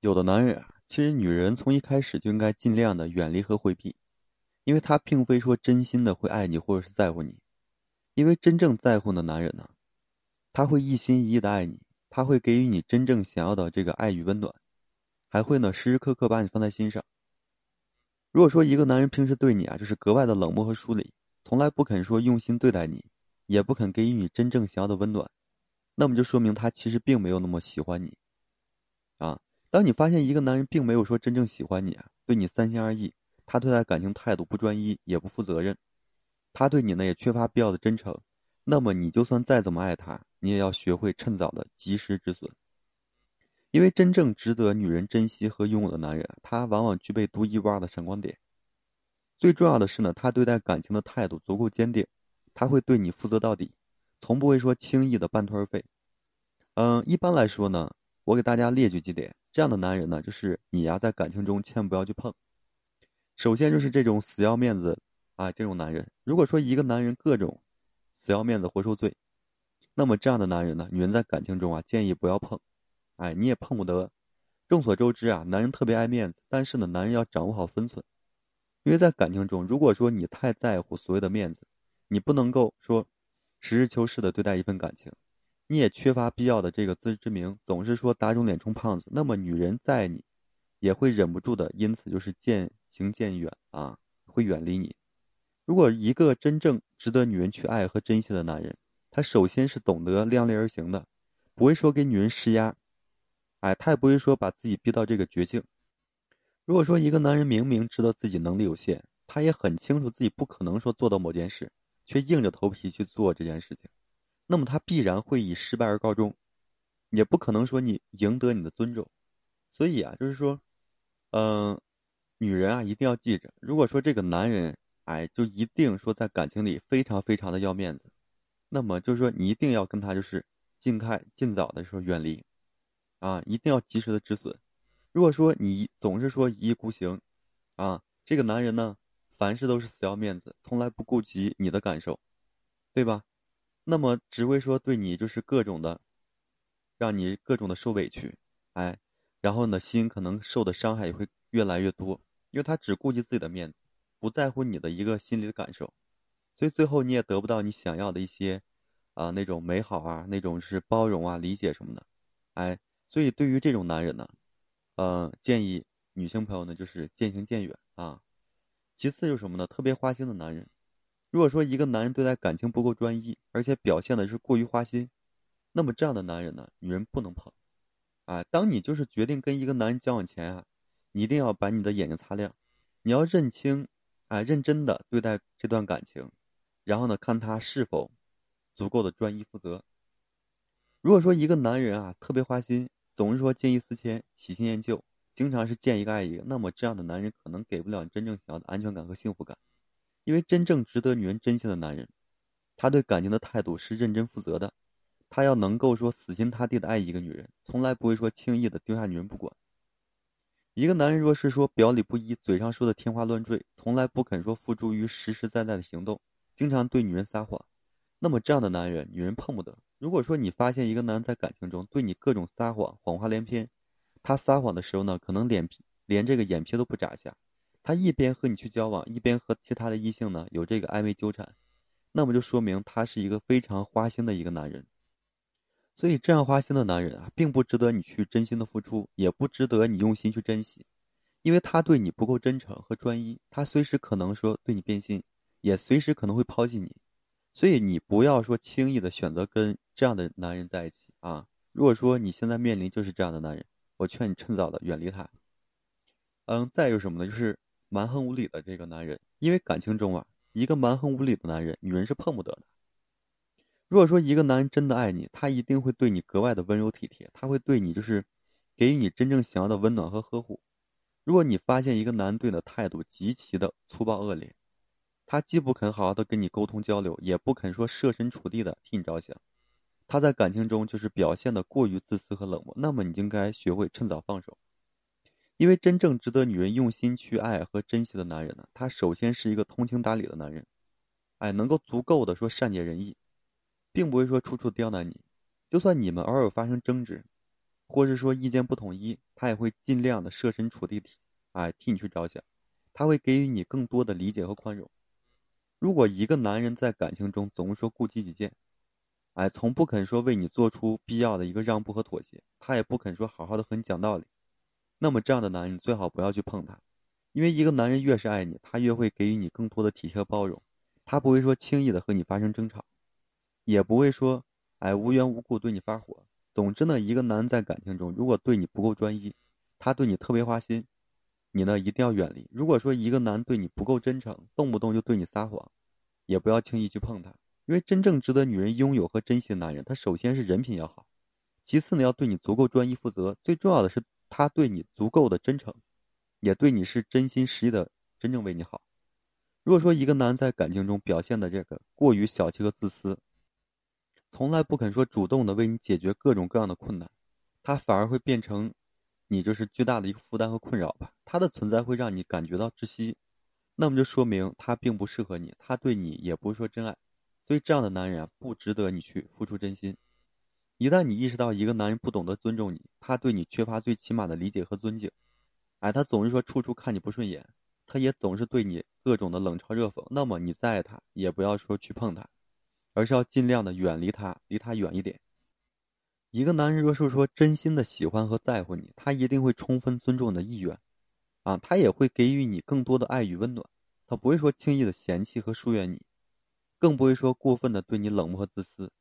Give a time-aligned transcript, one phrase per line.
[0.00, 3.96] 有的男人啊，其实女人从一开始就应该尽量的远离和回避，
[4.62, 7.38] 因为他并非说真心的会爱你或者是在乎你，
[8.14, 9.68] 因为真正在乎的男人呢，
[10.52, 11.80] 他会一心一意的爱你，
[12.10, 14.54] 他会给予你真正想要的这个爱与温暖，
[15.28, 17.04] 还会呢时时刻刻把你放在心上。
[18.30, 21.12] 如果说一个男人平时对你啊就是格外的冷漠和疏离，
[21.42, 23.04] 从来不肯说用心对待你，
[23.46, 25.28] 也不肯给予你真正想要的温暖。
[25.96, 28.16] 那么就说明他其实并没有那么喜欢你，
[29.16, 29.40] 啊，
[29.70, 33.12] 当你发现一个男人并没有说真正喜欢你，对你三心二意，
[33.44, 35.76] 他对待感情态度不专一，也不负责任，
[36.52, 38.18] 他对你呢也缺乏必要的真诚，
[38.64, 42.50] 那么你就算再怎么爱他，你也要学会趁早的及时止损，
[43.70, 48.38] 因为真正值得女人珍惜和拥有的男人，他往往具备独一无二的闪光点。
[49.38, 52.06] 最重要的是呢，他对待感情的态度足够坚定，
[52.54, 53.72] 他会对你负责到底。
[54.20, 55.84] 从不会说轻易的半途而废。
[56.74, 57.92] 嗯，一般来说呢，
[58.28, 62.34] 我给大家列举几点，这样的男人呢，就是你呀，在感情中千万不要去碰。
[63.36, 64.98] 首先就是这种死要面子
[65.36, 67.62] 啊，这种男人，如果说一个男人各种
[68.16, 69.16] 死要面子活受罪，
[69.94, 72.60] 那么这样的男人呢，女人在感情中啊，建议不要碰。
[73.16, 74.10] 哎，你也碰不得。
[74.68, 78.04] 众所周知啊，男人特别爱面子，但是呢，男人要掌握好分寸，
[78.82, 81.66] 因为在感情中，如果说你太在乎所谓的面子，
[82.08, 83.06] 你不能够说。
[83.60, 85.10] 实事求是的对待一份感情，
[85.70, 90.24] 你也缺乏必要的这个自知之明，总是说打肿脸充胖子，那么女人在你，
[90.80, 94.96] 也会忍不住的，因此就是渐行渐远啊，会远离你。
[95.66, 98.76] 如果一个真正值得女人去爱和珍惜的男人，
[99.10, 101.06] 他首先是懂得量力而行的，
[101.54, 102.74] 不会说给女人施压，
[103.60, 105.62] 哎，他也不会说把自己逼到这个绝境。
[106.64, 111.70] 如果说一个男人明明知道自己能力有限，他也很清楚自己不可能说做到某件事。
[112.10, 113.90] 却硬着头皮去做这件事情，
[114.50, 116.34] 那么他必然会以失败而告终，
[117.10, 119.06] 也不可能说你赢得你的尊重。
[119.70, 120.60] 所以啊，就是说，
[121.32, 121.80] 嗯，
[122.38, 128.10] 女人啊一定要记着，如果说这个男人哎，就一定说在感情里非常非常的要面子，
[128.70, 130.46] 那么就是说你一定要跟他就是
[130.78, 132.42] 尽快尽早的说远离，
[133.18, 134.58] 啊，一定要及时的止损。
[135.12, 137.20] 如果说你总是说一意孤行，
[137.76, 138.96] 啊，这个男人呢？
[139.36, 142.18] 凡事都是死要面子，从来不顾及你的感受，
[142.92, 143.22] 对吧？
[143.90, 146.02] 那么只会说对你就是各种的，
[146.98, 148.36] 让你各种的受委屈，
[148.74, 148.98] 哎，
[149.40, 153.78] 然后呢，心可能受的伤害也会越来越多，因为他只顾及自己的面子，
[154.18, 155.94] 不在乎你的一个心理的感受，
[156.54, 158.60] 所以最后你也得不到你想要的一些
[159.14, 162.06] 啊那种美好啊，那种是包容啊、理解什么的，
[162.52, 162.78] 哎，
[163.08, 164.28] 所以对于这种男人呢，
[164.96, 168.20] 呃，建议女性朋友呢就是渐行渐远啊。
[168.96, 169.66] 其次就是什么呢？
[169.66, 170.68] 特别花心的男人，
[171.30, 175.10] 如果说一个男人对待感情不够专一，而且表现的是过于花心，
[175.72, 177.52] 那么这样的男人呢，女人不能碰。
[178.24, 180.64] 啊，当你就是决定跟一个男人交往前啊，
[181.12, 182.54] 你一定要把你的眼睛擦亮，
[183.02, 183.88] 你要认清，
[184.28, 186.30] 啊，认真的对待这段感情，
[186.84, 188.10] 然后呢，看他是否
[188.74, 189.82] 足够的专一负责。
[191.00, 195.04] 如果说一个男人啊特别花心，总是说见异思迁，喜新厌旧。
[195.34, 199.56] 经常是见一个爱一个，那么这样的男人可能给不了你真正想要的安全感和幸福感，
[200.28, 202.06] 因为真正值得女人珍惜的男人，
[202.76, 204.74] 他对感情的态度是认真负责的，
[205.30, 209.50] 他要能够说死心塌地的爱一个女人，从来不会说轻易的丢下女人不管。
[210.74, 216.20] 一个男人若是说表里不一，嘴上说的天花乱坠，从来不肯说付诸于实实在在的行动，
[216.54, 217.64] 经常对女人撒谎，
[218.18, 219.78] 那么这样的男人女人碰不得。
[219.98, 223.70] 如果说你发现一个男人在感情中对你各种撒谎，谎话连篇。
[224.22, 227.34] 他撒谎的时候呢，可能脸皮连这个眼皮都不眨一下。
[227.88, 231.54] 他一边和你去交往，一边和其他的异性呢有这个暧昧纠缠，
[232.12, 234.84] 那么就说明他是一个非常花心的一个男人。
[235.94, 240.84] 所以这样花心的男人啊，并不值得你去真心的付出，也不值得你用心去珍惜，
[241.40, 245.22] 因为他对你不够真诚和专一，他随时可能说对你变心，
[245.62, 246.94] 也随时可能会抛弃你。
[247.54, 251.46] 所以你不要说轻易的选择跟这样的男人在一起啊！
[251.72, 253.64] 如果说你现在面临就是这样的男人。
[253.96, 255.30] 我劝你趁早的远离他。
[256.44, 257.30] 嗯，再有什么呢？
[257.30, 257.58] 就是
[257.88, 262.62] 蛮横无理的这个男人，因为感情中啊，一个蛮横无理的男人，女人是碰不得的。
[263.88, 268.24] 如果说一个男人真的爱你，他一定会对你格外的温柔体贴，他会对你就是
[268.76, 270.60] 给予你真正想要的温暖和呵护。
[271.24, 274.54] 如果你发现一个男人对你的态度极其的粗暴恶劣，
[275.24, 279.36] 他既不肯好好的跟你沟通交流，也不肯说设身处地的替你着想。
[280.06, 284.56] 他在感情中就是表现的过于自私和冷漠，那么你应该学会趁早放手，
[285.58, 290.64] 因为真正值得女人用心去爱和珍惜的男人呢，他首先是一个通情达理的男人，
[291.38, 293.16] 哎，能够足够的说善解人意，
[293.92, 295.20] 并不会说处处刁难你，
[295.68, 297.24] 就算你们偶尔发生争执，
[297.88, 301.16] 或是说意见不统一，他也会尽量的设身处地替，
[301.50, 302.40] 哎，替你去着想，
[302.92, 304.88] 他会给予你更多的理解和宽容。
[305.80, 308.52] 如果一个男人在感情中总是说顾及己见，
[309.34, 314.24] 哎，从不肯说为你做出必要的一个让步和妥协，他也不肯说好好的和你讲道理，
[314.98, 316.78] 那么这样的男人最好不要去碰他，
[317.32, 320.62] 因为一个男人越是爱你，他越会给予你更多的体贴和包容，
[321.04, 322.84] 他不会说轻易的和你发生争吵，
[323.64, 324.44] 也不会说
[324.78, 326.24] 哎无缘无故对你发火。
[326.52, 329.34] 总之呢，一个男人在感情中如果对你不够专一，
[329.78, 330.84] 他对你特别花心。
[331.50, 332.46] 你呢一定要远离。
[332.50, 335.70] 如果说一个男对你不够真诚，动不动就对你撒谎，
[336.26, 337.34] 也不要轻易去碰他。
[337.64, 341.06] 因为真正值得女人拥有和珍惜的男人，他首先是人品要好，
[341.64, 344.02] 其次呢要对你足够专一负责，最重要的是
[344.38, 345.74] 他对你足够的真诚，
[346.38, 347.90] 也对你是真心实意的，
[348.20, 348.80] 真正为你好。
[349.64, 353.18] 如果说一个男在感情中表现的这个过于小气和自私，
[354.30, 357.10] 从来不肯说主动的为你解决各种各样的困难，
[357.64, 358.72] 他反而会变成。
[359.26, 363.16] 你就是巨大的一个负担和困扰吧，他的存在会让你感觉到窒息，
[363.74, 366.96] 那么就说明他并不适合你，他对你也不是说真爱，
[367.44, 369.96] 所以这样的男人啊不值得你去付出真心。
[370.78, 375.10] 一旦你意识到一个男人不懂得尊重你，他对你缺乏最起码的理解和尊敬，
[375.80, 377.48] 哎，他总是说处处看你不顺眼，
[377.84, 382.28] 他也总是对你各种的冷嘲热讽，那么你再爱他也不要说去碰他，
[382.94, 385.18] 而是要尽量的远离他，离他远一点。
[386.30, 390.78] 一个男人若是说真心的喜欢和在乎你，他一定会充分尊重你的意愿，
[391.42, 393.68] 啊，他也会给予你更多的爱与温暖，
[394.06, 396.02] 他不会说轻易的嫌弃和疏远你，
[396.78, 398.92] 更不会说过分的对你冷漠和自私。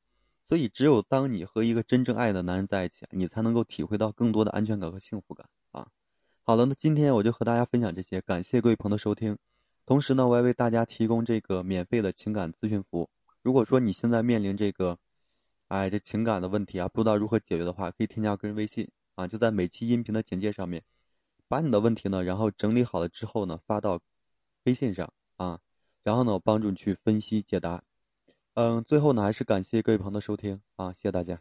[0.48, 5.90] 所以，只有当你和一个真正爱的男人在一起，你才能够体会到更多的安全感和幸福感啊。
[6.44, 9.38] 好了，那今天我就和大家分享这些，感谢各位朋友的收听。
[9.86, 13.10] 同时呢，我也为大家提供这个免费的情感咨询服务。
[13.42, 14.98] 如果说你现在面临这个，
[15.68, 20.84] 哎，这情感的问题啊，不知道如何解决的话，可以添加个人微信啊，就在每期音频的简介上面，
[21.50, 24.00] 把你的问题呢，然后整理好了之后呢，发到
[24.64, 25.60] 微信上啊，
[26.04, 27.84] 然后呢，我帮助你去分析解答。
[28.57, 31.39] 嗯，最后呢，还是感谢各位朋友的收听啊，谢谢大家。